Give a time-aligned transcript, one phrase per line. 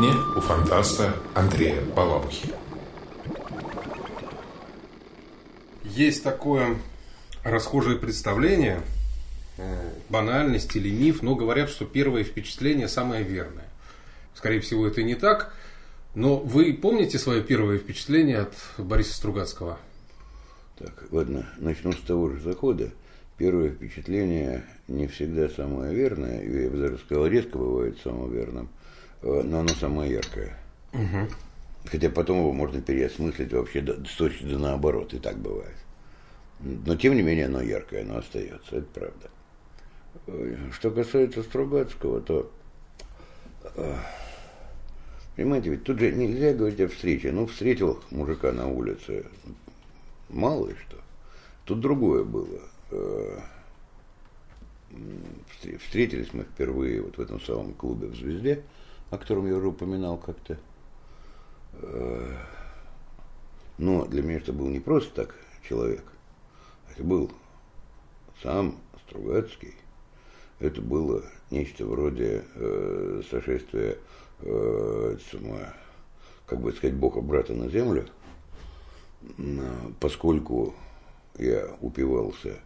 [0.00, 2.48] кухне у фантаста Андрея Балабухи.
[5.84, 6.76] Есть такое
[7.44, 8.80] расхожее представление,
[9.58, 13.68] э, банальность или миф, но говорят, что первое впечатление самое верное.
[14.34, 15.52] Скорее всего, это не так.
[16.14, 19.78] Но вы помните свое первое впечатление от Бориса Стругацкого?
[20.78, 22.88] Так, ладно, начну с того же захода.
[23.36, 28.70] Первое впечатление не всегда самое верное, я бы даже сказал, редко бывает самым верным,
[29.22, 30.56] но оно самое яркое.
[30.92, 31.28] Угу.
[31.86, 35.76] Хотя потом его можно переосмыслить вообще до, с точки до наоборот, и так бывает.
[36.60, 39.30] Но тем не менее оно яркое, оно остается, это правда.
[40.26, 42.50] Э, что касается Стругацкого, то
[43.76, 43.96] э,
[45.40, 47.32] Понимаете, ведь тут же нельзя говорить о встрече.
[47.32, 49.24] Ну, встретил мужика на улице,
[50.28, 50.98] мало ли что.
[51.64, 52.60] Тут другое было.
[52.90, 53.38] Э,
[55.78, 58.62] встретились мы впервые вот в этом самом клубе в «Звезде»,
[59.10, 60.58] о котором я уже упоминал как-то.
[61.74, 62.36] Э,
[63.78, 65.34] но для меня это был не просто так
[65.68, 66.04] человек.
[66.92, 67.30] Это был
[68.42, 68.76] сам
[69.06, 69.74] Стругацкий.
[70.60, 73.96] Это было нечто вроде э, сошествия
[74.40, 75.72] э, самое,
[76.46, 78.06] как бы сказать, Бога брата на землю,
[79.98, 80.74] поскольку
[81.38, 82.58] я упивался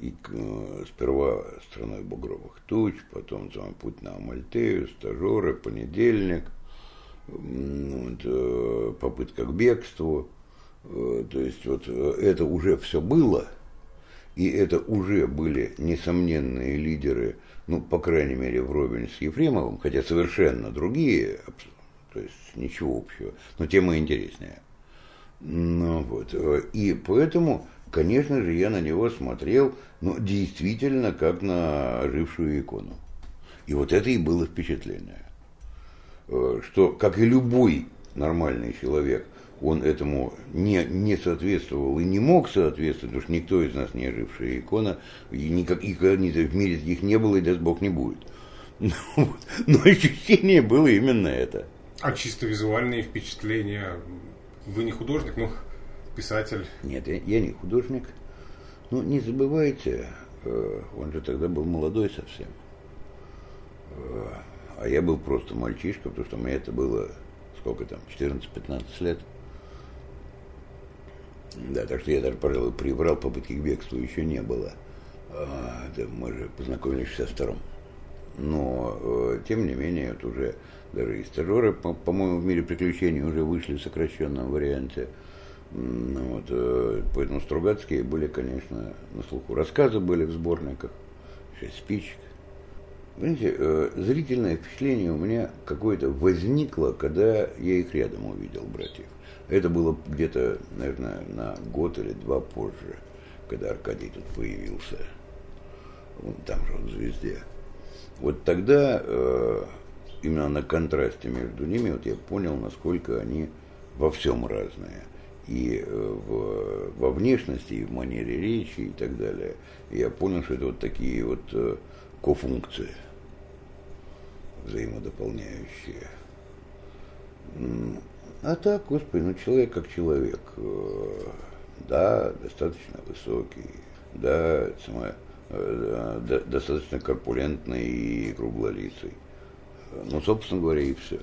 [0.00, 6.44] и э, сперва страной багровых туч, потом там, путь на Амальтею, стажеры, понедельник,
[7.28, 10.28] вот, э, попытка к бегству.
[10.84, 13.46] Э, то есть вот это уже все было,
[14.36, 17.36] и это уже были несомненные лидеры–
[17.70, 21.38] ну, по крайней мере, вровень с Ефремовым, хотя совершенно другие,
[22.12, 24.60] то есть ничего общего, но тема интереснее.
[25.38, 26.34] Ну, вот.
[26.72, 32.94] И поэтому, конечно же, я на него смотрел, ну, действительно, как на ожившую икону.
[33.66, 35.24] И вот это и было впечатление,
[36.26, 39.26] что, как и любой нормальный человек–
[39.62, 44.06] он этому не, не соответствовал и не мог соответствовать, потому что никто из нас не
[44.06, 44.98] ожившая икона,
[45.30, 48.18] и никак, и в мире их не было, и даст Бог не будет.
[48.80, 48.94] Но,
[49.66, 51.66] но ощущение было именно это.
[52.00, 53.96] А чисто визуальные впечатления,
[54.64, 55.50] вы не художник, ну,
[56.16, 56.66] писатель?
[56.82, 58.04] Нет, я, я не художник.
[58.90, 60.06] Ну, не забывайте,
[60.44, 62.48] э, он же тогда был молодой совсем.
[63.96, 64.26] Э,
[64.78, 67.08] а я был просто мальчишка, потому что мне это было,
[67.60, 69.18] сколько там, 14-15 лет.
[71.70, 74.72] Да, так что я даже, пожалуй, приврал, попытки к бегству еще не было.
[75.32, 77.56] А, да, мы же познакомились в 62
[78.38, 80.54] Но, э, тем не менее, вот уже
[80.92, 85.02] даже и стажеры, по- по-моему, в мире приключений уже вышли в сокращенном варианте.
[85.02, 85.10] Ну,
[85.72, 89.54] вот, э, поэтому Стругацкие были, конечно, на слуху.
[89.54, 90.90] Рассказы были в сборниках,
[91.58, 92.16] шесть спичек.
[93.16, 99.06] Понимаете, э, зрительное впечатление у меня какое-то возникло, когда я их рядом увидел, братьев.
[99.48, 102.96] Это было где-то, наверное, на год или два позже,
[103.48, 104.98] когда Аркадий тут появился.
[106.22, 107.38] Он там же, он в «Звезде».
[108.20, 109.64] Вот тогда э,
[110.22, 113.48] именно на контрасте между ними вот я понял, насколько они
[113.96, 115.04] во всем разные.
[115.48, 119.56] И э, в, во внешности, и в манере речи, и так далее.
[119.90, 121.76] Я понял, что это вот такие вот э,
[122.22, 122.88] кофункции
[124.64, 126.06] взаимодополняющие.
[128.42, 130.40] А так, господи, ну человек как человек.
[130.56, 131.30] Э,
[131.88, 133.70] да, достаточно высокий,
[134.14, 135.14] да, самое,
[136.46, 139.14] достаточно корпулентный и круглолицый.
[140.04, 141.18] Ну, собственно говоря, и все.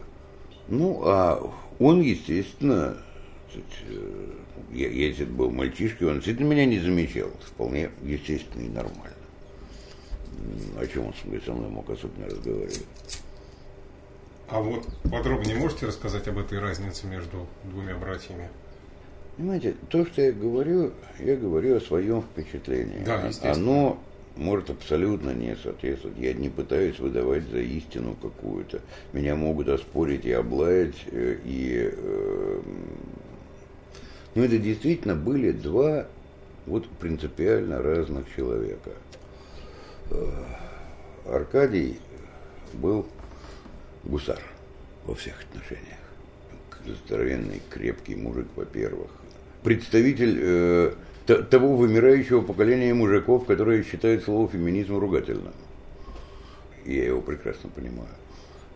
[0.67, 2.97] Ну, а он, естественно,
[3.89, 4.33] э,
[4.71, 7.29] если бы был мальчишкой, он действительно меня не замечал.
[7.41, 9.13] Вполне естественно и нормально.
[10.79, 11.13] О чем он
[11.45, 12.85] со мной мог особенно разговаривать.
[14.49, 18.49] А вот подробнее можете рассказать об этой разнице между двумя братьями?
[19.35, 23.03] Понимаете, то, что я говорю, я говорю о своем впечатлении.
[23.05, 23.53] Да, естественно.
[23.53, 23.99] Оно
[24.37, 26.17] может абсолютно не соответствовать.
[26.17, 28.81] Я не пытаюсь выдавать за истину какую-то.
[29.13, 31.91] Меня могут оспорить и облаять, э, и...
[31.93, 32.61] Э,
[34.37, 36.05] но это действительно были два
[36.67, 38.91] вот принципиально разных человека.
[40.11, 40.27] Э,
[41.25, 41.99] Аркадий
[42.73, 43.07] был
[44.03, 44.39] гусар
[45.05, 45.97] во всех отношениях.
[47.07, 49.09] Здоровенный, крепкий мужик, во-первых.
[49.63, 50.93] Представитель э,
[51.25, 55.53] того вымирающего поколения мужиков, которые считают слово феминизм ругательным.
[56.85, 58.13] Я его прекрасно понимаю.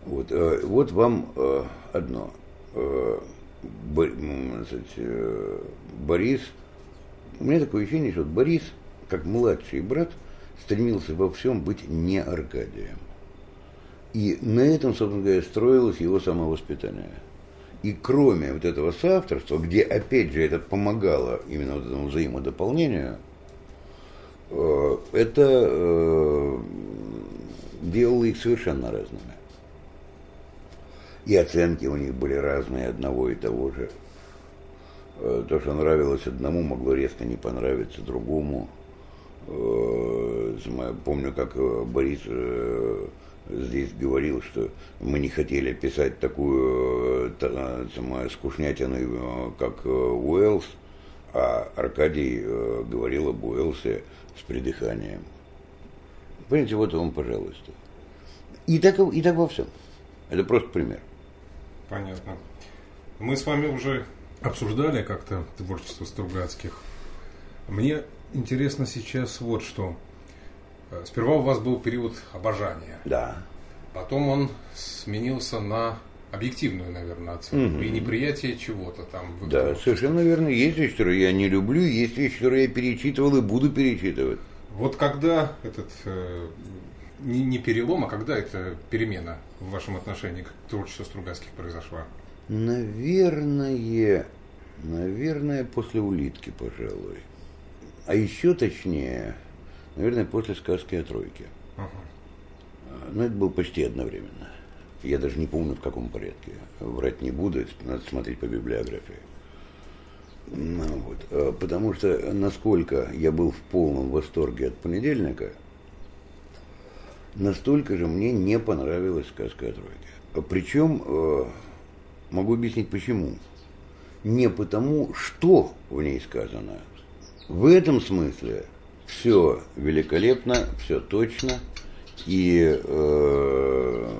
[0.06, 1.62] Вот, э, вот вам э,
[1.92, 2.32] одно.
[2.74, 3.20] Э,
[6.06, 6.40] Борис,
[7.38, 8.62] у меня такое ощущение, что Борис,
[9.08, 10.10] как младший брат,
[10.60, 12.98] стремился во всем быть не Аркадием.
[14.12, 17.10] И на этом, собственно говоря, строилось его самовоспитание.
[17.82, 23.16] И кроме вот этого соавторства, где, опять же, это помогало именно вот этому взаимодополнению,
[24.50, 26.58] э, это э,
[27.82, 29.32] делало их совершенно разными.
[31.26, 33.90] И оценки у них были разные одного и того же.
[35.18, 38.68] Э, то, что нравилось одному, могло резко не понравиться другому.
[41.04, 41.56] Помню, как
[41.88, 42.20] Борис
[43.48, 44.70] здесь говорил, что
[45.00, 50.66] мы не хотели писать такую э, самую скучнятину, э, как э, Уэллс,
[51.34, 54.02] а Аркадий говорил об Уэллсе
[54.38, 55.22] с придыханием.
[56.48, 57.72] Понимаете, вот вам, пожалуйста.
[58.66, 59.66] И так, и так во всем.
[60.28, 61.00] Это просто пример.
[61.92, 62.38] Понятно.
[63.18, 64.06] Мы с вами уже
[64.40, 66.72] обсуждали как-то творчество Стругацких.
[67.68, 68.00] Мне
[68.32, 69.94] интересно сейчас вот что.
[70.90, 72.98] Э, сперва у вас был период обожания.
[73.04, 73.42] Да.
[73.92, 75.98] Потом он сменился на
[76.30, 77.84] объективную, наверное, оценку угу.
[77.84, 79.26] и неприятие чего-то там.
[79.50, 80.48] Да, совершенно верно.
[80.48, 84.40] Есть вещи, которые я не люблю, есть вещи, которые я перечитывал и буду перечитывать.
[84.70, 86.48] Вот когда этот э,
[87.24, 92.04] не, не перелом, а когда эта перемена в вашем отношении к творчеству Стругацких произошла?
[92.48, 94.26] Наверное,
[94.82, 97.18] наверное, после улитки, пожалуй.
[98.06, 99.36] А еще точнее,
[99.96, 101.44] наверное, после сказки о тройке.
[101.76, 101.90] Ага.
[103.12, 104.50] Но это было почти одновременно.
[105.02, 106.52] Я даже не помню, в каком порядке.
[106.80, 109.18] Врать не буду, надо смотреть по библиографии.
[110.48, 111.18] Ну, вот.
[111.30, 115.52] А, потому что насколько я был в полном восторге от понедельника,
[117.34, 120.48] настолько же мне не понравилась сказка о тройке.
[120.48, 121.44] Причем, э,
[122.30, 123.36] могу объяснить почему.
[124.24, 126.78] Не потому, что в ней сказано.
[127.48, 128.64] В этом смысле
[129.06, 131.58] все великолепно, все точно,
[132.26, 134.12] и э,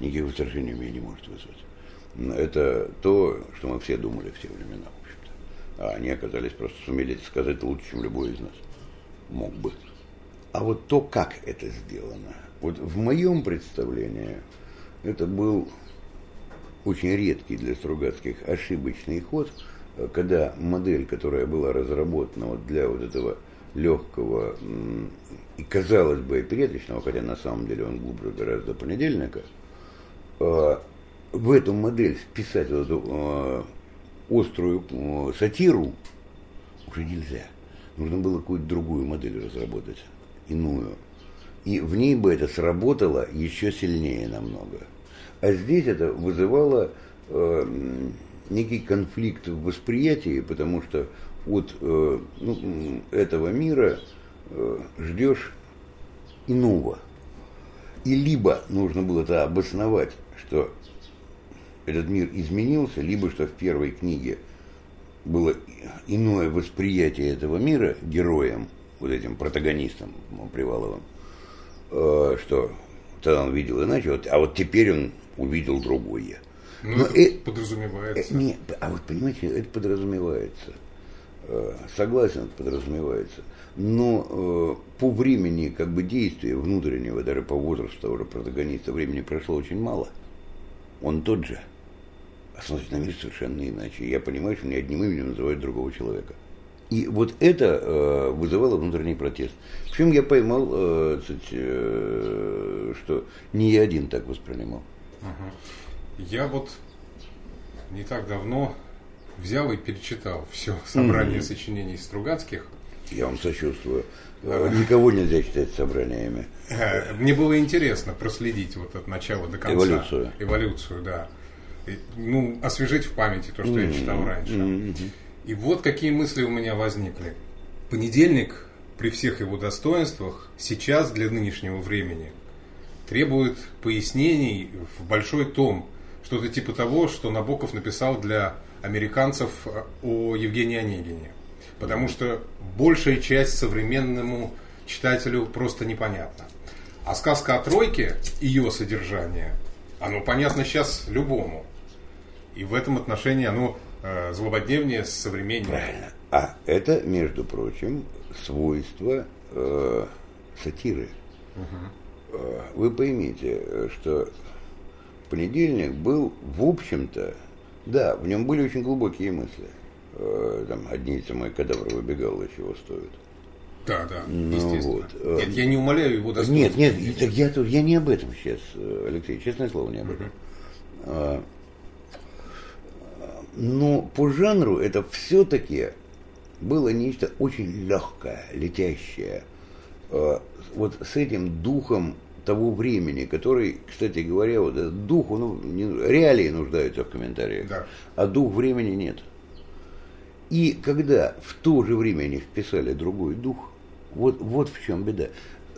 [0.00, 2.38] никаких возражений у меня не может вызвать.
[2.38, 5.84] Это то, что мы все думали все времена, в общем-то.
[5.84, 8.52] А они оказались просто сумели сказать лучше, чем любой из нас
[9.28, 9.72] мог бы.
[10.52, 14.38] А вот то, как это сделано, вот в моем представлении
[15.02, 15.68] это был
[16.84, 19.50] очень редкий для Стругацких ошибочный ход–
[20.08, 23.36] когда модель, которая была разработана вот для вот этого
[23.74, 24.56] легкого
[25.56, 29.40] и, казалось бы, опереточного, хотя на самом деле он глубже гораздо понедельника,
[30.40, 30.76] э,
[31.32, 33.62] в эту модель вписать вот эту э,
[34.30, 35.92] острую э, сатиру
[36.88, 37.46] уже нельзя.
[37.96, 39.98] Нужно было какую-то другую модель разработать,
[40.50, 40.96] иную.
[41.64, 44.80] И в ней бы это сработало еще сильнее намного.
[45.40, 46.90] А здесь это вызывало
[48.50, 51.06] некий конфликт в восприятии, потому что
[51.46, 54.00] от э, ну, этого мира
[54.50, 55.52] э, ждешь
[56.46, 56.98] иного.
[58.04, 60.70] И либо нужно было это обосновать, что
[61.86, 64.38] этот мир изменился, либо что в первой книге
[65.24, 65.54] было
[66.06, 68.68] иное восприятие этого мира героем,
[69.00, 70.14] вот этим протагонистом
[70.52, 71.02] Приваловым,
[71.90, 72.70] э, что
[73.22, 76.38] тогда он видел иначе, вот, а вот теперь он увидел другое.
[76.82, 78.32] Ну, Но это э, подразумевается.
[78.32, 80.72] Э, нет, а вот понимаете, это подразумевается.
[81.48, 83.42] Э, согласен, это подразумевается.
[83.76, 89.20] Но э, по времени как бы действия внутреннего, даже по возрасту того же протагониста, времени
[89.20, 90.08] прошло очень мало.
[91.02, 91.60] Он тот же.
[92.56, 94.08] А смотрит на мир совершенно иначе.
[94.08, 96.34] Я понимаю, что мне одним именем называют другого человека.
[96.90, 99.54] И вот это э, вызывало внутренний протест.
[99.90, 104.82] Причем я поймал, э, кстати, э, что не я один так воспринимал.
[105.22, 106.24] Uh-huh.
[106.28, 106.70] Я вот
[107.92, 108.74] не так давно
[109.38, 111.42] взял и перечитал все собрание mm-hmm.
[111.42, 112.66] сочинений Стругацких.
[113.10, 114.04] Я вам сочувствую.
[114.42, 116.46] Никого нельзя читать собраниями.
[116.70, 119.74] Э, мне было интересно проследить вот от начала до конца.
[119.74, 120.32] Эволюцию.
[120.38, 121.28] Эволюцию, да.
[121.86, 123.86] И, ну, освежить в памяти то, что mm-hmm.
[123.86, 124.54] я читал раньше.
[124.54, 125.10] Mm-hmm.
[125.44, 127.34] И вот какие мысли у меня возникли.
[127.88, 128.66] Понедельник,
[128.98, 132.32] при всех его достоинствах, сейчас для нынешнего времени
[133.08, 135.88] требует пояснений в большой том–
[136.30, 141.32] что-то типа того, что Набоков написал для американцев э, о Евгении Онегине.
[141.80, 142.40] Потому что
[142.76, 144.54] большая часть современному
[144.86, 146.44] читателю просто непонятна.
[147.04, 149.56] А сказка о тройке, ее содержание,
[149.98, 151.66] оно понятно сейчас любому.
[152.54, 155.68] И в этом отношении оно э, злободневнее современнее.
[155.68, 156.12] Правильно.
[156.30, 158.04] А это, между прочим,
[158.44, 160.06] свойство э,
[160.62, 161.08] сатиры.
[161.56, 162.38] Угу.
[162.76, 164.28] Вы поймите, что
[165.30, 167.34] понедельник был, в общем-то,
[167.86, 169.66] да, в нем были очень глубокие мысли.
[170.14, 173.10] Э, там одни эти мои кадавры выбегало, чего стоит.
[173.86, 174.92] Да, да, Ну, естественно.
[174.92, 176.78] вот, э, Нет, я не умоляю его достоинства.
[176.78, 178.60] Нет, нет, я, тут- я не об этом сейчас,
[179.06, 180.30] Алексей, честное слово, не об этом.
[181.04, 181.42] А,
[183.56, 185.88] Но по жанру это все-таки
[186.60, 189.44] было нечто очень легкое, летящее.
[190.10, 190.40] А,
[190.74, 192.14] Вот с этим духом
[192.44, 197.68] того времени, который, кстати говоря, вот этот дух, он, ну, не- реалии нуждаются в комментариях,
[197.68, 197.86] Да.
[198.16, 199.18] а дух времени нет.
[200.48, 203.56] И когда в то же время они вписали другой дух,
[204.14, 205.28] вот, вот в чем беда.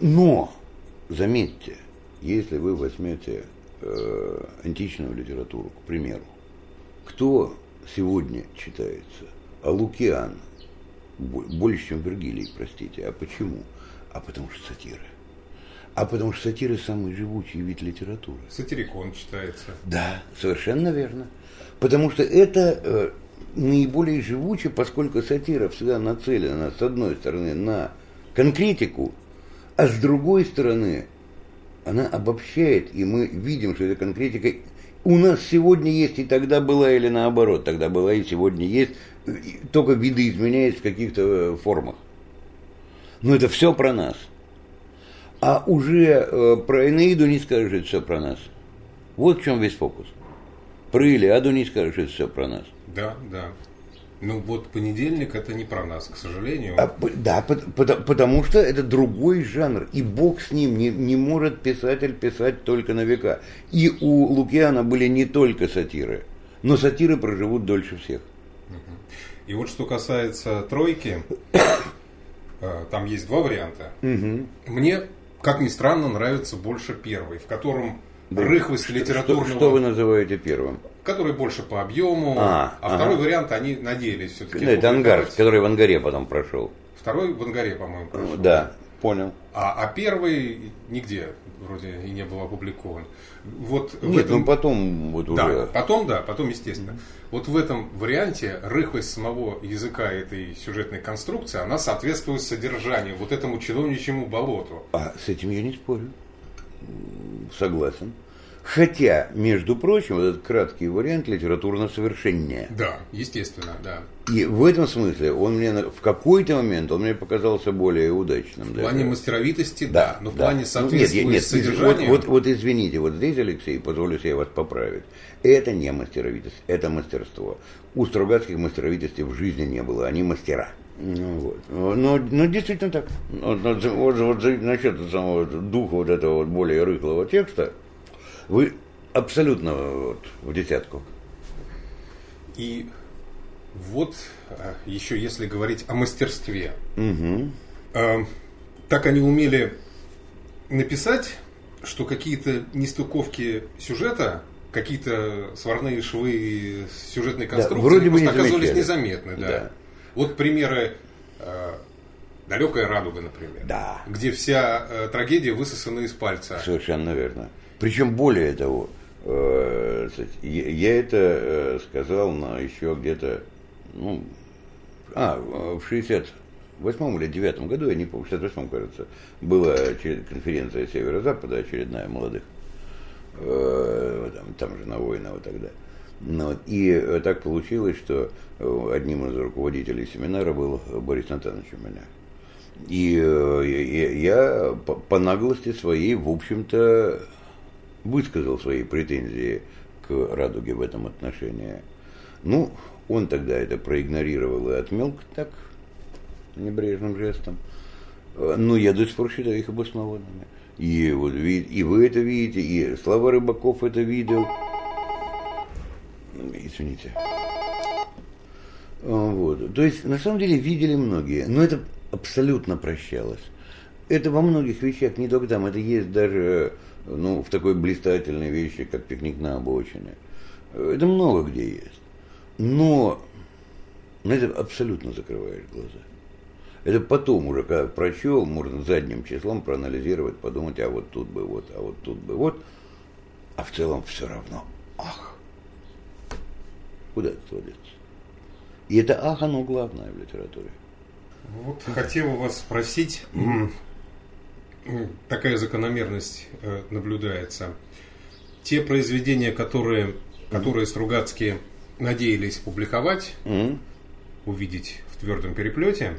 [0.00, 0.52] Но,
[1.08, 1.76] заметьте,
[2.22, 3.44] если вы возьмете
[3.80, 6.22] э, античную литературу, к примеру,
[7.04, 7.54] кто
[7.94, 9.24] сегодня читается?
[9.62, 10.34] А Лукиан
[11.18, 13.06] бо- больше, чем Вергилий, простите.
[13.06, 13.58] А почему?
[14.12, 15.00] А потому что сатиры.
[15.94, 18.40] А потому что сатиры самый живучий вид литературы.
[18.48, 19.66] Сатирикон читается.
[19.84, 21.26] Да, совершенно верно.
[21.80, 23.10] Потому что это э,
[23.56, 27.92] наиболее живуче, поскольку сатира всегда нацелена, с одной стороны, на
[28.34, 29.12] конкретику,
[29.76, 31.06] а с другой стороны,
[31.84, 34.52] она обобщает, и мы видим, что эта конкретика
[35.04, 38.92] у нас сегодня есть, и тогда была, или наоборот, тогда была, и сегодня есть,
[39.72, 41.96] только виды изменяются в каких-то э, формах.
[43.20, 44.16] Но это все про нас.
[45.40, 48.38] А уже э, про Энеиду не скажешь, это все про нас.
[49.16, 50.06] Вот в чем весь фокус.
[50.90, 52.64] Про Илиаду не скажешь, это все про нас.
[52.94, 53.46] Да, да.
[54.22, 56.76] Ну вот понедельник это не про нас, к сожалению.
[56.78, 61.16] А, да, пот- пот- потому что это другой жанр, и Бог с ним не, не
[61.16, 63.40] может писатель писать только на века.
[63.72, 66.24] И у Лукиана были не только сатиры,
[66.62, 68.20] но сатиры проживут дольше всех.
[69.48, 71.24] И вот что касается тройки,
[72.60, 73.90] э, там есть два варианта.
[74.02, 75.00] Мне,
[75.40, 78.00] как ни странно, нравится больше первый, в котором
[78.30, 80.78] рыхлость Что, литературного, что вы называете первым?
[81.04, 82.96] Который больше по объему, А, а, ага.
[82.96, 84.64] второй вариант они надеялись все-таки.
[84.64, 86.70] Ну, это ангар, который в ангаре потом прошел.
[87.00, 88.36] Второй в ангаре, по-моему, прошел.
[88.36, 89.32] Да, понял.
[89.54, 91.30] А, а первый нигде
[91.66, 93.04] вроде и не был опубликован.
[93.44, 95.66] Вот Нет, этом- ну потом вот Да, уже.
[95.72, 96.96] потом да, потом естественно.
[97.32, 103.58] Вот в этом варианте рыхлость самого языка этой сюжетной конструкции, она соответствует содержанию, вот этому
[103.58, 104.82] чиновничьему болоту.
[104.92, 106.10] А с этим я не спорю.
[107.58, 108.12] Согласен.
[108.64, 112.68] Хотя, между прочим, вот этот краткий вариант литературно совершеннее.
[112.70, 114.00] Да, естественно, да.
[114.32, 118.68] И в этом смысле он мне в какой-то момент он мне показался более удачным.
[118.68, 120.44] В плане мастеровитости, да, Да, но в да.
[120.44, 122.10] плане Ну, соответствия нет, нет, нет, содержанием...
[122.10, 125.02] Вот, вот, вот извините, вот здесь, Алексей, позволю себе вас поправить.
[125.42, 127.58] Это не мастеровитость, это мастерство.
[127.96, 130.70] У Стругацких мастеровитости в жизни не было, они мастера.
[130.98, 131.96] Ну, вот.
[131.96, 133.06] Но, но действительно так.
[133.32, 137.72] Вот, вот, вот, вот насчет самого духа вот этого вот более рыхлого текста,
[138.48, 138.74] вы
[139.12, 141.02] абсолютно вот, в десятку.
[142.56, 142.88] И
[143.74, 144.14] вот
[144.50, 146.72] э, еще если говорить о мастерстве.
[146.96, 147.50] Угу.
[147.94, 148.24] Э,
[148.88, 149.78] Так они умели
[150.68, 151.34] написать,
[151.82, 158.78] что какие-то нестыковки сюжета, какие-то сварные швы сюжетной конструкции вроде бы просто не оказались замечали.
[158.78, 159.36] незаметны.
[159.36, 159.48] Да.
[159.48, 159.70] Да.
[160.14, 160.96] Вот примеры
[161.40, 161.72] э,
[162.48, 164.02] «Далекая радуга», например, Да.
[164.06, 166.60] где вся э, трагедия высосана из пальца.
[166.62, 167.48] Совершенно верно.
[167.82, 168.88] Причем более того,
[169.24, 170.08] э,
[170.42, 173.42] я, это э, сказал на еще где-то,
[173.92, 174.22] ну,
[175.16, 179.08] а, в 68 или 9 году, я не помню, в 68 кажется,
[179.40, 179.74] была
[180.28, 182.44] конференция Северо-Запада очередная молодых,
[183.40, 185.70] э, там, там же на Воинова тогда.
[186.20, 188.30] Ну, и так получилось, что
[188.92, 192.02] одним из руководителей семинара был Борис Натанович у меня.
[192.88, 194.72] И я, я
[195.08, 197.22] по наглости своей, в общем-то,
[198.04, 199.62] высказал свои претензии
[200.06, 201.76] к Радуге в этом отношении.
[202.42, 202.70] Ну,
[203.08, 205.50] он тогда это проигнорировал и отмел так,
[206.56, 207.56] небрежным жестом.
[208.36, 210.46] Э, Но я до сих пор считаю их обоснованными.
[210.78, 214.46] И, вот, и вы это видите, и Слава Рыбаков это видел.
[216.54, 217.12] Извините.
[219.02, 219.74] А, Вот.
[219.74, 221.80] То есть, на самом деле, видели многие, но это
[222.10, 223.40] абсолютно прощалось.
[224.08, 226.72] Это во многих вещах, не только там, это есть даже
[227.06, 230.14] ну, в такой блистательной вещи, как пикник на обочине.
[230.74, 232.00] Это много где есть.
[232.58, 233.20] Но
[234.24, 235.98] на это абсолютно закрываешь глаза.
[236.84, 241.64] Это потом уже, когда прочел, можно задним числом проанализировать, подумать, а вот тут бы вот,
[241.74, 242.62] а вот тут бы вот.
[243.56, 244.64] А в целом все равно.
[244.98, 245.36] Ах,
[247.14, 247.78] куда это сводится?
[248.88, 250.70] И это ах, оно главное в литературе.
[251.64, 253.24] Вот хотел вас спросить,
[255.28, 257.74] такая закономерность э, наблюдается.
[258.62, 260.14] Те произведения, которые,
[260.50, 261.58] которые Стругацкие
[261.98, 263.80] надеялись публиковать, М?
[264.46, 266.14] увидеть в твердом переплете,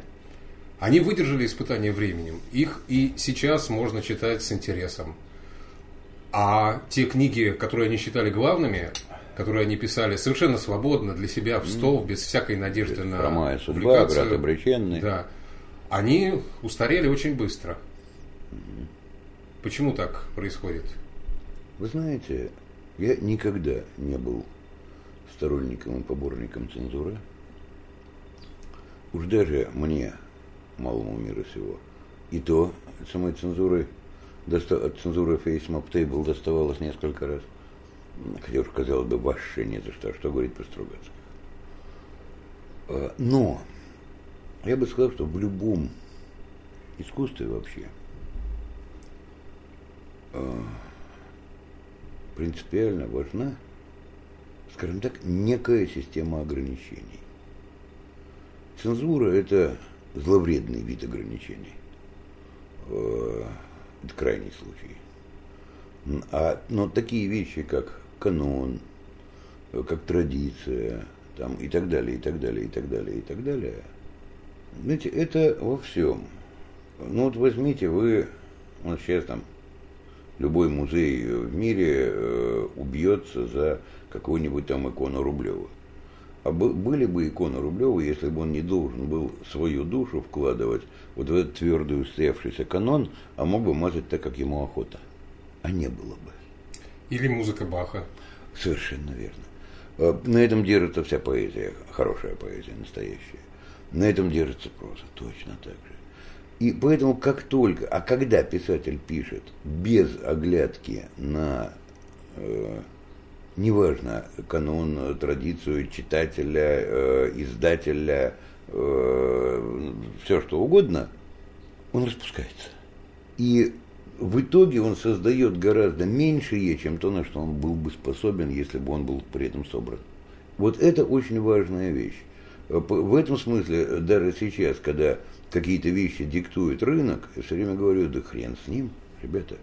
[0.80, 2.42] Они выдержали испытание временем.
[2.52, 5.16] Их и сейчас можно читать с интересом.
[6.34, 8.90] А те книги, которые они считали главными,
[9.38, 13.74] которые они писали совершенно свободно для себя в стол, без всякой надежды на Хромая судьба,
[13.82, 15.00] публикацию, брат обреченный.
[15.00, 15.28] Да.
[15.90, 17.78] Они устарели очень быстро.
[19.62, 20.86] Почему так происходит?
[21.80, 22.52] Вы знаете,
[22.98, 24.46] я никогда не был
[25.34, 27.18] сторонником и поборником цензуры.
[29.14, 30.14] Уж даже мне,
[30.78, 31.80] малому мира сего,
[32.32, 33.88] и то от самой цензуры,
[34.48, 37.42] от цензуры Map Table доставалось несколько раз.
[38.42, 40.10] Хотя уж, казалось бы, вообще не за что.
[40.10, 41.12] А Что говорить про Стругацких?
[42.90, 43.62] А, Но
[44.66, 45.90] я бы сказал, что в любом
[46.98, 47.88] искусстве вообще
[52.36, 53.56] принципиально важна,
[54.74, 57.20] скажем так, некая система ограничений.
[58.82, 59.78] Цензура– это
[60.16, 61.74] зловредный вид ограничений.
[62.90, 63.46] Э,
[64.04, 64.98] Это крайний случай.
[66.32, 68.80] А, но такие вещи, как канон,
[69.72, 71.06] э, как традиция,
[71.38, 73.76] там, и так далее, и так далее, и так далее, и так далее,
[74.82, 76.26] знаете, это во всем.
[77.00, 78.28] Ну вот возьмите вы,
[78.84, 79.44] вот сейчас там
[80.40, 85.68] любой музей в мире э, убьется за какую-нибудь там икону Рублева.
[86.44, 90.84] А бы- были бы иконы Рублева, если бы он не должен был свою душу вкладывать
[91.16, 95.00] вот в этот твердый устоявшийся канон, а мог бы мазать так, как ему охота.
[95.62, 96.32] А не было бы.
[97.10, 98.04] Или музыка Баха.
[98.56, 99.44] Совершенно верно.
[99.98, 103.40] Э, На этом держится вся поэзия, хорошая поэзия, настоящая.
[103.92, 105.93] На этом держится проза, точно так же.
[106.60, 111.74] И поэтому как только, а когда писатель пишет без оглядки на,
[112.38, 112.80] э,
[113.58, 121.10] неважно, канон, э, традицию читателя, э, издателя, все что угодно,
[121.92, 122.70] он распускается.
[123.38, 123.74] И
[124.20, 128.78] в итоге он создает гораздо меньшее, чем то, на что он был бы способен, если
[128.78, 130.00] бы он был при этом собран.
[130.58, 132.22] Вот это очень важная вещь.
[132.70, 135.18] Э, В этом смысле, э, даже сейчас, когда
[135.54, 138.90] какие-то вещи диктует рынок, я все время говорю, да хрен с ним,
[139.22, 139.56] ребята.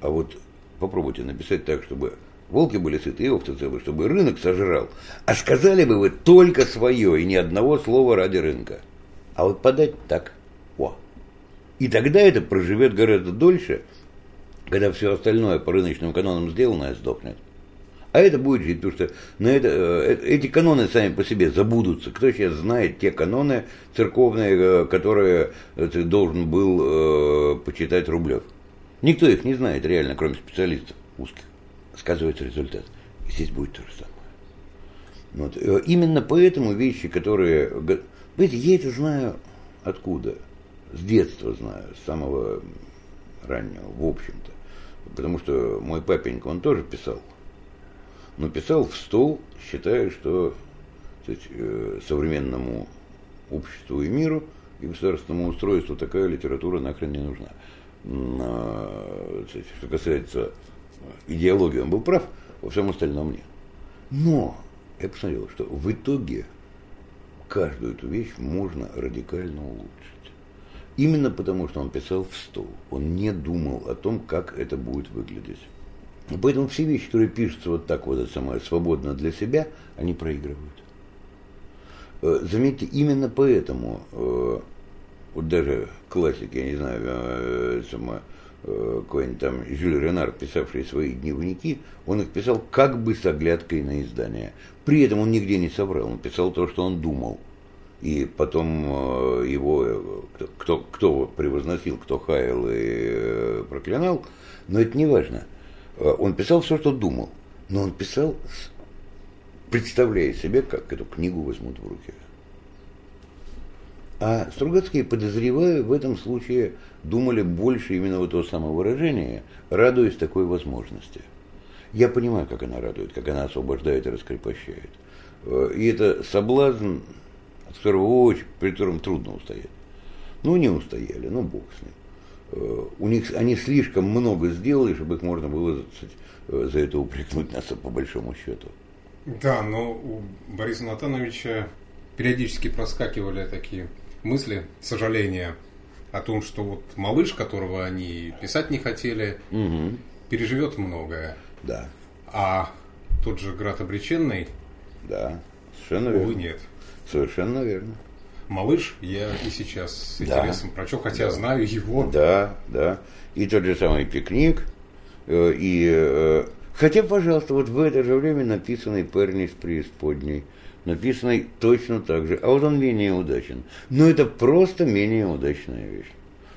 [0.00, 0.36] А вот
[0.78, 2.14] попробуйте написать так, чтобы
[2.50, 4.88] волки были сыты и овцы целы, чтобы рынок сожрал.
[5.24, 8.80] А сказали бы вы только свое и ни одного слова ради рынка.
[9.34, 10.32] А вот подать так,
[10.76, 10.96] о,
[11.78, 13.82] и тогда это проживет гораздо дольше,
[14.68, 17.36] когда все остальное по рыночным канонам сделанное сдохнет.
[18.12, 22.10] А это будет жить, потому что на это, э, эти каноны сами по себе забудутся.
[22.10, 28.42] Кто сейчас знает те каноны церковные, э, которые э, ты должен был э, почитать Рублев?
[29.02, 31.44] Никто их не знает реально, кроме специалистов узких.
[31.96, 32.84] Сказывается результат.
[33.28, 34.10] И здесь будет то же самое.
[35.34, 35.56] Вот.
[35.56, 37.70] Э, Именно поэтому вещи, которые...
[38.36, 39.36] Знаете, я это знаю
[39.84, 40.34] откуда?
[40.92, 42.60] С детства знаю, с самого
[43.46, 44.50] раннего, в общем-то.
[45.10, 47.22] Потому что мой папенька, он тоже писал.
[48.40, 49.38] Но писал в стол,
[49.70, 50.54] считая, что
[51.22, 52.88] сказать, э, современному
[53.50, 54.44] обществу и миру
[54.80, 57.48] и государственному устройству такая литература нахрен не нужна.
[58.06, 60.52] А, сказать, Что касается
[61.28, 62.22] идеологии, он был прав,
[62.62, 63.44] во всем остальном нет.
[64.10, 64.56] Но
[65.00, 66.46] я посмотрел, что в итоге
[67.46, 70.32] каждую эту вещь можно радикально улучшить.
[70.96, 72.68] Именно потому, что он писал в стол.
[72.90, 75.60] Он не думал о том, как это будет выглядеть.
[76.30, 79.66] И Поэтому все вещи, которые пишутся вот так вот это самое, свободно для себя,
[79.96, 80.58] они проигрывают.
[82.22, 84.60] Э, Заметьте, именно поэтому э,
[85.34, 88.22] вот даже классик, я не знаю, э, сама,
[88.62, 94.02] какой-нибудь там Жюль Ренар, писавший свои дневники, он их писал как бы с оглядкой на
[94.02, 94.52] издание.
[94.84, 97.40] При этом он нигде не соврал, он писал то, что он думал.
[98.02, 98.84] И потом
[99.46, 100.26] его,
[100.58, 104.26] кто, кто, превозносил, кто хаял и проклинал,
[104.68, 105.46] но это не важно.
[106.00, 107.28] Э, Он писал все, что думал,
[107.68, 108.34] но он писал,
[109.70, 112.12] представляя себе, как эту книгу возьмут в руки.
[114.18, 116.72] А Стругацкие, подозреваю, в этом случае
[117.04, 121.20] думали больше именно вот того самого выражения, радуясь такой возможности.
[121.92, 124.90] Я понимаю, как она радует, как она освобождает и раскрепощает.
[125.44, 126.98] Э, И это соблазн,
[127.68, 129.70] от которого очень, при котором трудно устоять.
[130.42, 131.92] Ну, не устояли, ну, бог с ним.
[132.52, 136.14] Э, У них, они слишком много сделали, чтобы их можно было сказать,
[136.48, 138.68] э, за это упрекнуть нас по большому счету.
[139.26, 141.68] Да, но у Бориса Натановича
[142.16, 143.88] периодически проскакивали такие
[144.22, 145.54] мысли, сожаления
[146.12, 149.98] о том, что вот малыш, которого они писать не хотели, Мгм.
[150.28, 151.36] переживет многое.
[151.62, 151.88] Да,
[152.32, 152.70] А
[153.24, 154.48] тот же Град Обреченный,
[155.08, 155.40] да,
[155.76, 156.38] совершенно увы, верно.
[156.40, 156.58] нет.
[157.10, 157.94] Совершенно верно.
[158.50, 160.40] Малыш, я и сейчас с Да.
[160.40, 162.04] интересом прочел, хотя знаю его.
[162.12, 162.98] Да, да.
[163.34, 164.62] И тот же самый пикник.
[165.26, 170.42] э, И, э, хотя, пожалуйста, вот в это же время написанный «Парень из преисподней»,
[170.84, 173.62] написанный точно так же, а вот он менее удачен.
[173.90, 176.10] Но это просто менее удачная вещь.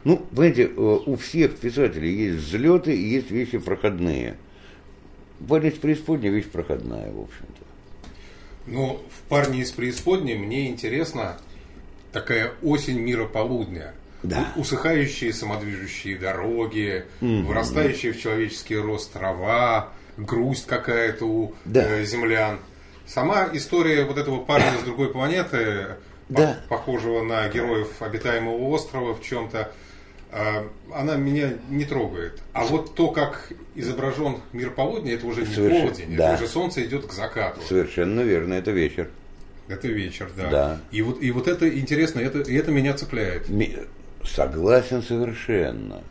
[0.06, 4.38] Ну, понимаете, э, у всех писателей есть взлеты и есть вещи проходные.
[5.48, 7.64] «Парень из преисподней» вещь проходная, в общем-то.
[8.66, 11.38] Но в «Парне из преисподней» мне интересна
[12.14, 13.94] такая осень мира полудня.
[14.22, 14.48] Да.
[14.56, 21.84] Усыхающие самодвижущие дороги, вырастающие в человеческий рост трава, грусть какая-то у Да.
[21.86, 22.60] э, землян.
[23.06, 25.88] Сама история вот этого парня с другой планеты,
[26.30, 26.60] по- Да.
[26.70, 29.72] похожего на героев обитаемого острова в чем-то,
[30.32, 32.40] э, она меня не трогает.
[32.54, 36.34] А вот то, как изображен мир полудня, это уже не Совершенно, полдень, да.
[36.36, 37.60] это уже солнце идет к закату.
[37.68, 39.10] Совершенно верно, это вечер.
[39.68, 40.50] Это вечер, да.
[40.50, 40.82] Да.
[40.92, 43.50] И вот, и вот это интересно, это, и это меня цепляет.
[43.50, 43.78] Ми-
[44.24, 46.02] Согласен совершенно.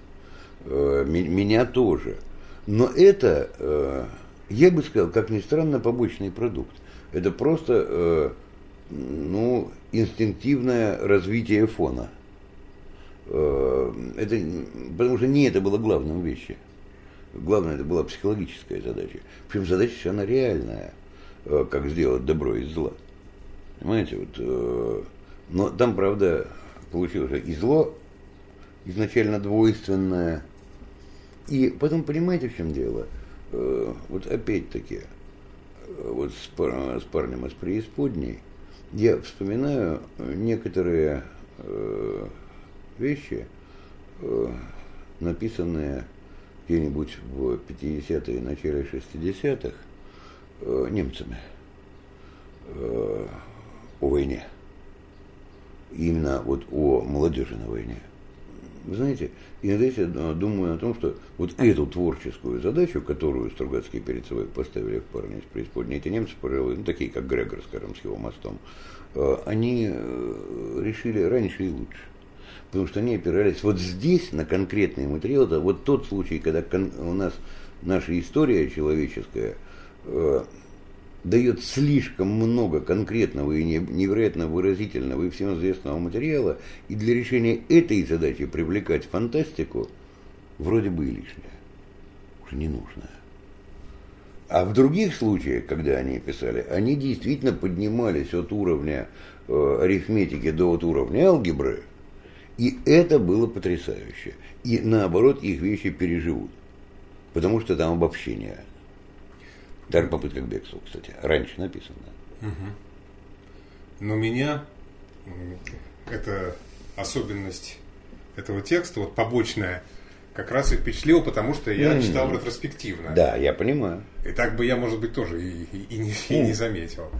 [0.65, 2.17] Э, Меня тоже.
[2.67, 4.05] Но это, э,
[4.51, 6.75] я бы сказал, как ни странно, побочный продукт.
[7.12, 8.31] Это просто э,
[8.91, 12.09] ну, инстинктивное развитие фона.
[13.29, 14.37] Это,
[14.99, 16.57] потому что не это было главным вещи.
[17.35, 19.21] Главное, это была психологическая задача.
[19.49, 20.93] Причем задача она реальная,
[21.71, 22.93] как сделать добро из зла.
[23.83, 25.03] Понимаете, вот, э,
[25.51, 26.47] но там, правда,
[26.92, 27.92] получилось и зло
[28.85, 30.45] изначально двойственное.
[31.49, 33.09] И потом, понимаете, в чем дело?
[33.51, 38.38] Э, вот опять-таки, э, вот с, пар- с парнем из преисподней,
[38.92, 41.25] я вспоминаю некоторые
[41.59, 42.27] э,
[42.99, 43.47] вещи,
[44.21, 44.49] э,
[45.18, 46.05] написанные
[46.68, 49.75] где-нибудь в 50-е, начале 60-х
[50.61, 51.38] э, немцами
[52.68, 53.27] э,
[54.03, 54.45] о войне.
[55.93, 57.97] Именно вот о молодежи на войне.
[58.85, 59.31] Вы знаете,
[59.62, 64.99] иногда я думаю о том, что вот эту творческую задачу, которую Стругацкие перед собой поставили
[64.99, 68.59] в парне из преисподней, эти немцы, пожалуй, ну, такие как Грегор, скажем, с его мостом,
[69.15, 72.01] э, они э, решили раньше и лучше.
[72.73, 75.45] Потому что они опирались вот здесь на конкретный материал.
[75.45, 76.65] Это вот тот случай, когда
[76.99, 77.35] у нас
[77.83, 79.57] наша история человеческая
[80.07, 80.45] э,
[81.25, 86.59] дает слишком много конкретного и не- невероятно выразительного и всем известного материала,
[86.89, 89.89] и для решения этой задачи привлекать фантастику
[90.59, 91.53] вроде бы и лишнее,
[92.45, 93.09] уже не нужно.
[94.49, 99.09] А в других случаях, когда они писали, они действительно поднимались от уровня
[99.49, 101.85] э, арифметики до вот уровня алгебры,
[102.59, 104.35] и это было потрясающе.
[104.63, 106.51] И наоборот, их вещи переживут.
[107.33, 108.59] Потому что там обобщение.
[109.88, 111.97] Даже попытка к бегству, кстати, раньше написано.
[114.01, 114.64] Но меня
[116.11, 116.55] эта
[116.97, 117.79] особенность
[118.37, 119.83] этого текста, вот побочная,
[120.35, 122.03] как раз и впечатлила, потому что я М.
[122.03, 123.11] читал ретроспективно.
[123.14, 124.03] Да, я понимаю.
[124.25, 127.11] И так бы я, может быть, тоже и, и- и не, и не заметил.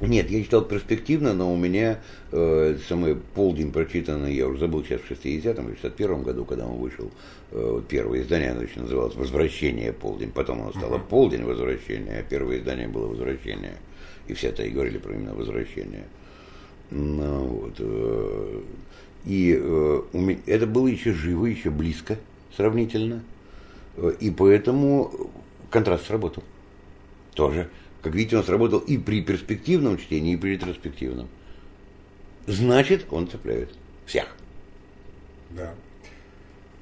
[0.00, 2.00] Нет, я читал перспективно, но у меня
[2.32, 6.78] э, самый полдень прочитанный, я уже забыл сейчас в 60-м или 61-м году, когда он
[6.78, 7.10] вышел,
[7.52, 12.58] э, первое издание, оно еще называлось «Возвращение полдень», потом оно стало «Полдень возвращения», а первое
[12.58, 13.76] издание было «Возвращение»,
[14.26, 16.04] и все это и говорили про именно «Возвращение».
[16.90, 18.60] Ну, вот, э,
[19.26, 22.18] и э, у меня, это было еще живо, еще близко
[22.56, 23.22] сравнительно,
[23.96, 25.30] э, и поэтому
[25.70, 26.42] контраст сработал
[27.34, 27.68] тоже.
[28.04, 31.26] Как видите, он сработал и при перспективном чтении, и при ретроспективном.
[32.46, 33.70] Значит, он цепляет
[34.04, 34.26] всех.
[35.48, 35.72] Да.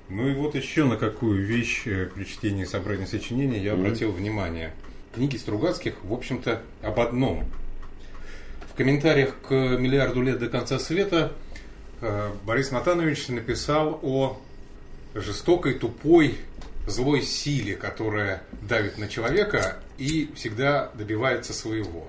[0.09, 4.73] Ну и вот еще на какую вещь э, при чтении собрания сочинений я обратил внимание.
[5.15, 7.45] Книги Стругацких, в общем-то, об одном.
[8.69, 11.33] В комментариях к «Миллиарду лет до конца света»
[12.01, 14.41] э, Борис Натанович написал о
[15.15, 16.35] жестокой, тупой,
[16.87, 22.09] злой силе, которая давит на человека и всегда добивается своего.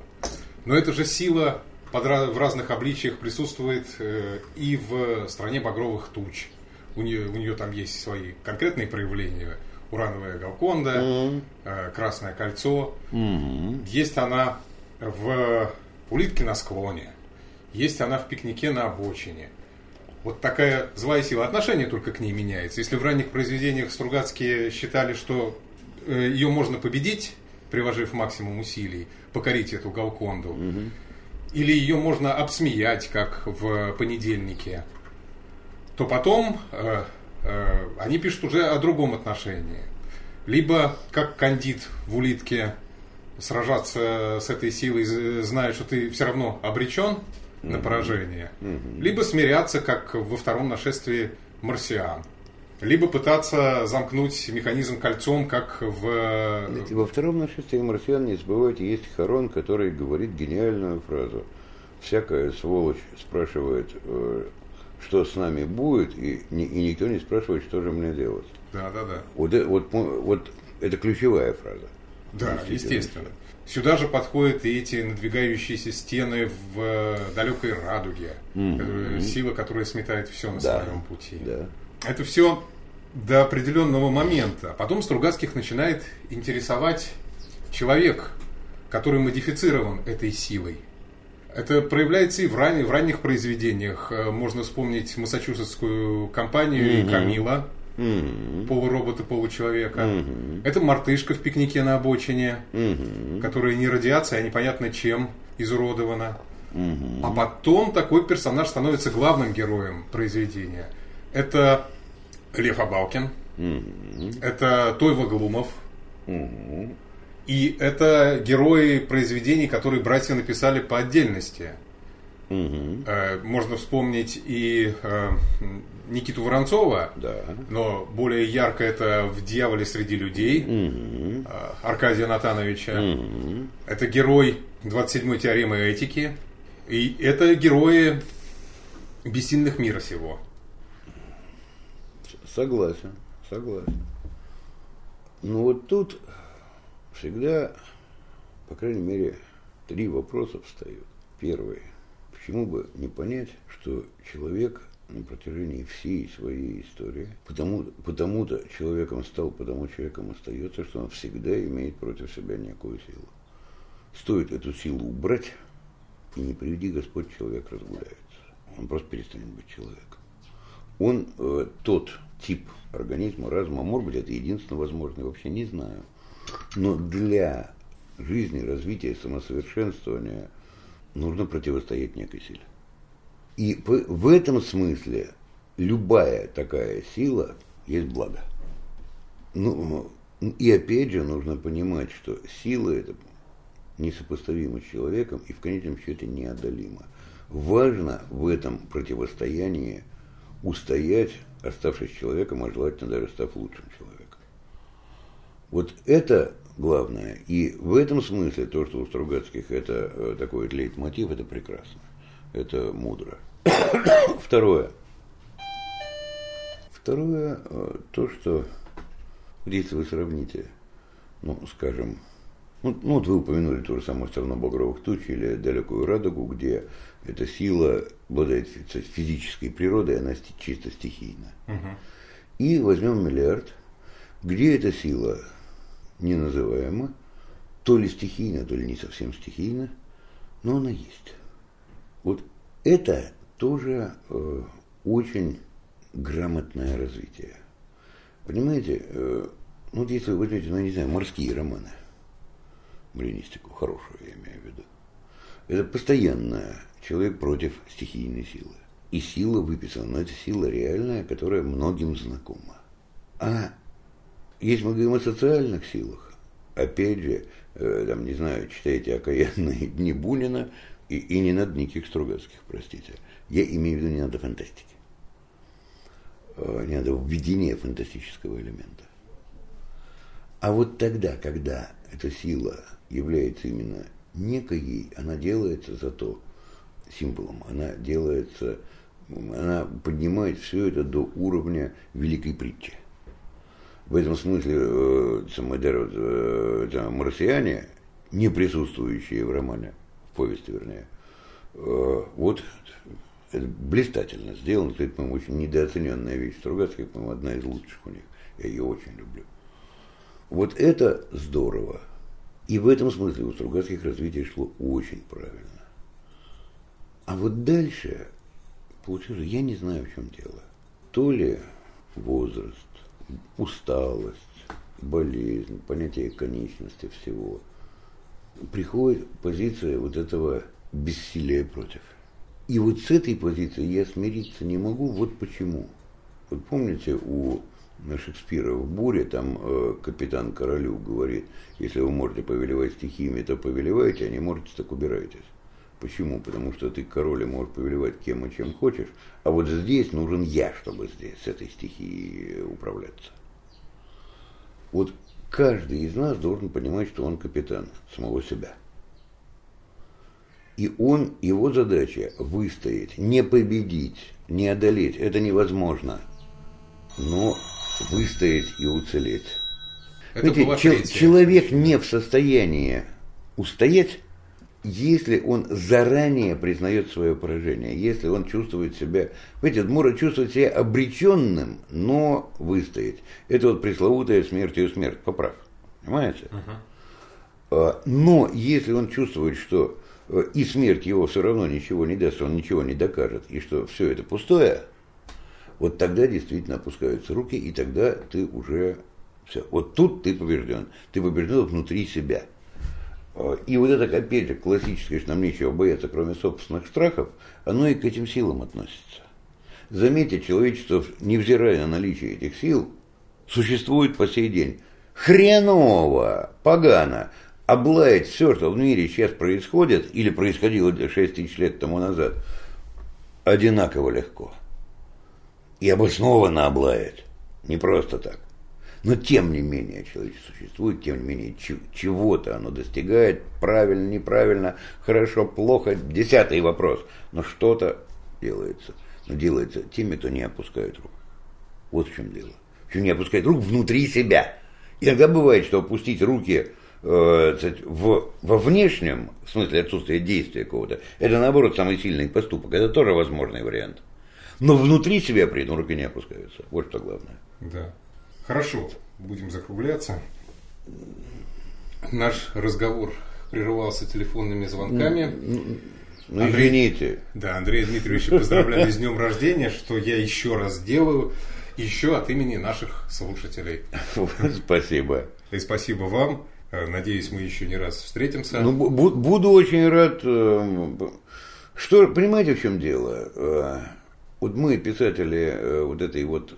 [0.66, 6.48] Но эта же сила в разных обличиях присутствует э, и в стране багровых туч.
[6.96, 9.58] У нее, у нее там есть свои конкретные проявления.
[9.92, 12.96] Урановая Галконда, э, Красное кольцо.
[13.86, 14.58] Есть она
[15.00, 15.72] в
[16.10, 17.12] Улитке на склоне.
[17.74, 19.50] Есть она в пикнике на обочине.
[20.24, 21.46] Вот такая злая сила.
[21.46, 22.80] Отношение только к ней меняется.
[22.80, 25.60] Если в ранних произведениях Стругацкие считали, что
[26.08, 27.36] э, ее можно победить,
[27.70, 30.58] приложив максимум усилий, покорить эту Галконду,
[31.54, 34.84] или ее можно обсмеять, как в понедельнике,
[35.98, 37.04] то потом э,
[37.44, 39.84] э, они пишут уже о другом отношении.
[40.46, 42.76] Либо как кандид в улитке
[43.40, 45.04] сражаться с этой силой,
[45.44, 47.18] зная, что ты все равно обречен,
[47.64, 48.52] на поражение,
[49.00, 52.22] либо смиряться, как во втором нашествии марсиан,
[52.82, 56.68] либо пытаться замкнуть механизм кольцом, как в...
[56.92, 61.46] Во втором нашествии марсиан, не забывайте, есть Харон, который говорит гениальную фразу.
[62.02, 64.44] Всякая сволочь спрашивает, э,
[65.00, 68.46] что с нами будет, и, и никто не спрашивает, что же мне делать.
[68.74, 69.22] Да, да, да.
[69.36, 71.88] Вот, э, вот, вот это ключевая фраза.
[72.34, 73.30] Да, естественно.
[73.66, 79.22] Сюда же подходят и эти надвигающиеся стены в э, далекой радуге, mm-hmm.
[79.22, 80.84] сила, которая сметает все на да.
[80.84, 81.38] своем пути.
[81.44, 81.66] Да.
[82.06, 82.62] Это все
[83.14, 84.72] до определенного момента.
[84.72, 87.14] А потом Стругацких начинает интересовать
[87.72, 88.32] человек,
[88.90, 90.78] который модифицирован этой силой.
[91.56, 92.84] Это проявляется и в, ран...
[92.84, 94.12] в ранних произведениях.
[94.12, 97.12] Э, можно вспомнить массачусетскую компанию mm-hmm.
[97.12, 98.68] Камила, mm-hmm.
[98.68, 100.00] полуробота, получеловека.
[100.00, 100.62] Mm-hmm.
[100.64, 103.42] Это мартышка в пикнике на обочине, mm-hmm.
[103.42, 106.38] которая не радиация, а непонятно чем изуродована.
[106.74, 107.20] Mm-hmm.
[107.24, 110.90] А потом такой персонаж становится главным героем произведения.
[111.32, 111.88] Это
[112.56, 114.44] Лев Абалкин, mm-hmm.
[114.44, 115.68] это Тойва Глумов,
[116.28, 116.96] mm-hmm.
[117.48, 121.72] и это герои произведений, которые братья написали по отдельности.
[122.50, 123.44] Mm-hmm.
[123.44, 125.30] Можно вспомнить и э,
[126.10, 127.44] Никиту Воронцова, да.
[127.70, 131.48] но более ярко это в «Дьяволе среди людей» mm-hmm.
[131.82, 132.92] Аркадия Натановича.
[132.94, 133.68] Mm-hmm.
[133.88, 136.36] Это герой 27-й теоремы этики.
[136.88, 138.22] И это герои
[139.24, 140.40] бессильных мира сего.
[142.54, 143.14] Согласен,
[143.50, 144.04] согласен.
[145.42, 146.20] Ну вот тут
[147.14, 147.72] всегда,
[148.68, 149.38] по крайней мере,
[149.88, 151.06] три вопроса встают.
[151.40, 151.82] Первый.
[152.44, 159.50] Почему бы не понять, что человек на протяжении всей своей истории, потому, потому-то человеком стал,
[159.50, 163.30] потому человеком остается, что он всегда имеет против себя некую силу.
[164.14, 165.54] Стоит эту силу убрать,
[166.36, 168.18] и не приведи Господь, человек разгуляется.
[168.78, 170.20] Он просто перестанет быть человеком.
[171.00, 176.04] Он э, тот тип организма, разума, может быть, это единственно возможно, вообще не знаю.
[176.76, 177.74] Но для
[178.18, 180.50] жизни, развития, самосовершенствования
[181.16, 182.62] нужно противостоять некой силе.
[183.58, 185.34] И в этом смысле
[185.78, 187.56] любая такая сила
[187.88, 188.42] есть благо.
[189.54, 190.12] Ну,
[190.58, 193.16] и опять же нужно понимать, что сила это
[193.98, 197.06] несопоставима с человеком и в конечном счете неодолима.
[197.50, 200.04] Важно в этом противостоянии
[200.64, 204.40] устоять оставшись человеком, а желательно даже став лучшим человеком.
[205.70, 207.40] Вот это главное.
[207.48, 212.02] И в этом смысле то, что у Стругацких это э, такой лейтмотив, это прекрасно.
[212.54, 213.38] Это мудро.
[214.42, 214.92] Второе.
[216.92, 218.66] Второе, э, то, что,
[219.66, 220.68] если вы сравните,
[221.42, 222.18] ну, скажем,
[222.82, 226.84] ну, ну вот вы упомянули ту же самую страну багровых туч или далекую радугу, где
[227.26, 231.52] эта сила обладает физической природой, она чисто стихийна.
[231.68, 231.88] Угу.
[232.60, 233.74] И возьмем миллиард,
[234.44, 235.40] где эта сила
[236.20, 237.14] неназываема,
[237.84, 239.90] то ли стихийна, то ли не совсем стихийна,
[240.64, 241.36] но она есть.
[242.24, 242.42] Вот
[242.84, 244.62] это тоже э,
[245.04, 245.60] очень
[246.14, 247.58] грамотное развитие.
[248.46, 249.48] Понимаете, э,
[249.92, 251.92] вот если вы возьмете, ну не знаю, морские романы,
[253.14, 254.84] маринистику, хорошую я имею в виду,
[255.68, 258.76] это постоянная человек против стихийной силы.
[259.12, 262.78] И сила выписана, но это сила реальная, которая многим знакома.
[263.40, 263.74] А
[264.64, 266.34] если мы говорим о социальных силах,
[266.76, 267.46] опять же,
[267.76, 270.70] э, там, не знаю, читайте «Окаянные дни Бунина»,
[271.10, 273.14] и, и не надо никаких Стругацких, простите.
[273.50, 274.96] Я имею в виду, не надо фантастики.
[276.56, 279.04] Э, не надо введения фантастического элемента.
[280.60, 286.42] А вот тогда, когда эта сила является именно некой, она делается зато
[287.20, 288.80] символом, она делается,
[289.30, 292.94] она поднимает все это до уровня великой притчи.
[294.14, 297.88] В этом смысле э, э, марсиане,
[298.32, 299.96] не присутствующие в романе,
[300.32, 301.08] в повести вернее,
[301.74, 302.64] э, вот
[303.52, 308.22] это блистательно сделано, это, по-моему, очень недооцененная вещь Стругацкая, по-моему, одна из лучших у них.
[308.60, 309.46] Я ее очень люблю.
[310.52, 312.00] Вот это здорово.
[312.68, 315.82] И в этом смысле у Стругацких развитие шло очень правильно.
[317.26, 318.28] А вот дальше
[319.08, 320.62] получилось, я не знаю, в чем дело.
[321.12, 321.58] То ли
[322.16, 322.93] возраст,
[323.58, 324.38] усталость,
[325.02, 327.62] болезнь, понятие конечности всего.
[328.72, 332.02] Приходит позиция вот этого бессилия против.
[332.68, 335.08] И вот с этой позиции я смириться не могу.
[335.08, 335.88] Вот почему.
[336.50, 337.62] Вот помните, у
[338.18, 341.46] Шекспира в «Буре» там э, капитан Королю говорит,
[341.80, 345.44] если вы можете повелевать стихиями, то повелевайте, а не можете, так убирайтесь.
[346.04, 346.42] Почему?
[346.42, 349.08] Потому что ты король и можешь повелевать кем и чем хочешь,
[349.46, 353.32] а вот здесь нужен я, чтобы здесь с этой стихией управляться.
[354.92, 355.14] Вот
[355.50, 358.74] каждый из нас должен понимать, что он капитан самого себя.
[360.76, 365.16] И он, его задача выстоять, не победить, не одолеть.
[365.16, 366.20] Это невозможно.
[367.18, 367.56] Но
[368.12, 369.48] выстоять и уцелеть.
[370.34, 373.04] Это Знаете, чел- человек не в состоянии
[373.56, 374.20] устоять,
[374.84, 379.30] если он заранее признает свое поражение, если он чувствует себя,
[379.62, 383.20] видите, Мура чувствует себя обреченным, но выстоять.
[383.48, 385.54] Это вот пресловутая смертью смерть, поправ,
[386.04, 386.50] понимаете?
[387.72, 388.02] Uh-huh.
[388.06, 389.98] Но если он чувствует, что
[390.30, 393.88] э, и смерть его все равно ничего не даст, он ничего не докажет, и что
[393.88, 394.82] все это пустое,
[395.80, 398.98] вот тогда действительно опускаются руки, и тогда ты уже
[399.46, 399.66] все.
[399.72, 400.88] Вот тут ты побежден.
[401.12, 402.44] Ты побежден внутри себя.
[403.36, 407.30] А, и вот это, опять же, классическое, что нам нечего бояться, кроме собственных страхов,
[407.66, 409.22] оно и к этим силам относится.
[409.90, 412.92] Заметьте, человечество, невзирая на наличие этих сил,
[413.48, 414.82] существует по сей день.
[415.14, 417.32] Хреново, погано,
[417.66, 422.34] облаять все, что в мире сейчас происходит, или происходило 6 тысяч лет тому назад,
[423.44, 424.54] одинаково легко.
[425.80, 427.24] И обоснованно облаять.
[427.68, 428.40] Не просто так.
[429.04, 431.56] Но тем не менее человечество существует, тем не менее
[431.94, 437.98] чего-то оно достигает, правильно, неправильно, хорошо, плохо, десятый вопрос, но что-то
[438.42, 438.94] делается.
[439.28, 441.12] Но делается теми, кто не опускает рук.
[441.92, 442.52] Вот в чем дело.
[442.90, 444.58] Что не опускает рук внутри себя.
[445.02, 446.68] Иногда бывает, что опустить руки
[447.02, 452.74] э, в, во внешнем, в смысле отсутствия действия какого-то, это наоборот самый сильный поступок.
[452.74, 454.02] Это тоже возможный вариант.
[454.62, 456.64] Но внутри себя при этом руки не опускаются.
[456.72, 457.38] Вот что главное.
[457.60, 457.94] Да.
[458.46, 460.20] Хорошо, будем закругляться.
[462.12, 463.14] Наш разговор
[463.52, 465.34] прерывался телефонными звонками.
[466.28, 467.20] Ну, Андрей, извините.
[467.34, 471.32] Да, Андрей Дмитриевич, поздравляю с днем рождения, что я еще раз делаю,
[471.78, 473.82] еще от имени наших слушателей.
[474.66, 475.26] Спасибо.
[475.52, 476.46] И спасибо вам.
[476.72, 478.60] Надеюсь, мы еще не раз встретимся.
[478.62, 480.22] Ну, буду очень рад.
[480.24, 480.98] Э,
[481.76, 483.32] что, понимаете, в чем дело?
[483.36, 483.80] Э,
[484.40, 486.58] вот мы, писатели э, вот этой вот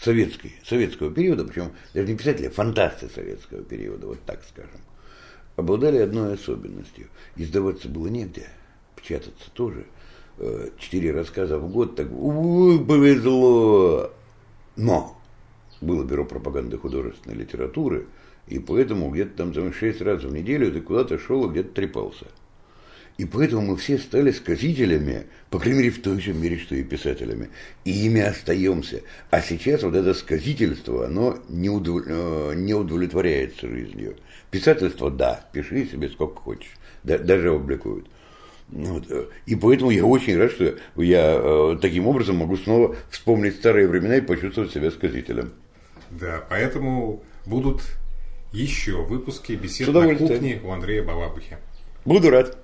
[0.00, 4.80] советской, советского периода, причем даже не писатели, а фантасты советского периода, вот так скажем,
[5.56, 7.08] обладали одной особенностью.
[7.36, 8.48] Издаваться было негде,
[8.96, 9.84] печататься тоже.
[10.38, 14.10] Э, четыре рассказа в год, так повезло.
[14.76, 15.18] Но
[15.80, 18.06] было бюро пропаганды художественной литературы,
[18.46, 22.26] и поэтому где-то там шесть раз в неделю ты куда-то шел и где-то трепался–
[23.18, 26.82] и поэтому мы все стали сказителями, по крайней мере, в той же мере, что и
[26.82, 27.50] писателями.
[27.84, 29.02] И ими остаемся.
[29.30, 32.02] А сейчас вот это сказительство, оно не, удов...
[32.06, 34.16] Э, не удовлетворяется жизнью.
[34.50, 36.72] Писательство, да, пиши себе сколько хочешь.
[37.04, 38.06] Да, даже опубликуют.
[38.68, 39.10] Вот.
[39.10, 43.88] Э, и поэтому я очень рад, что я э, таким образом могу снова вспомнить старые
[43.88, 45.52] времена и почувствовать себя сказителем.
[46.10, 47.82] Да, поэтому будут
[48.52, 51.58] еще выпуски бесед на кухне у Андрея Балабухи.
[52.04, 52.61] Буду рад.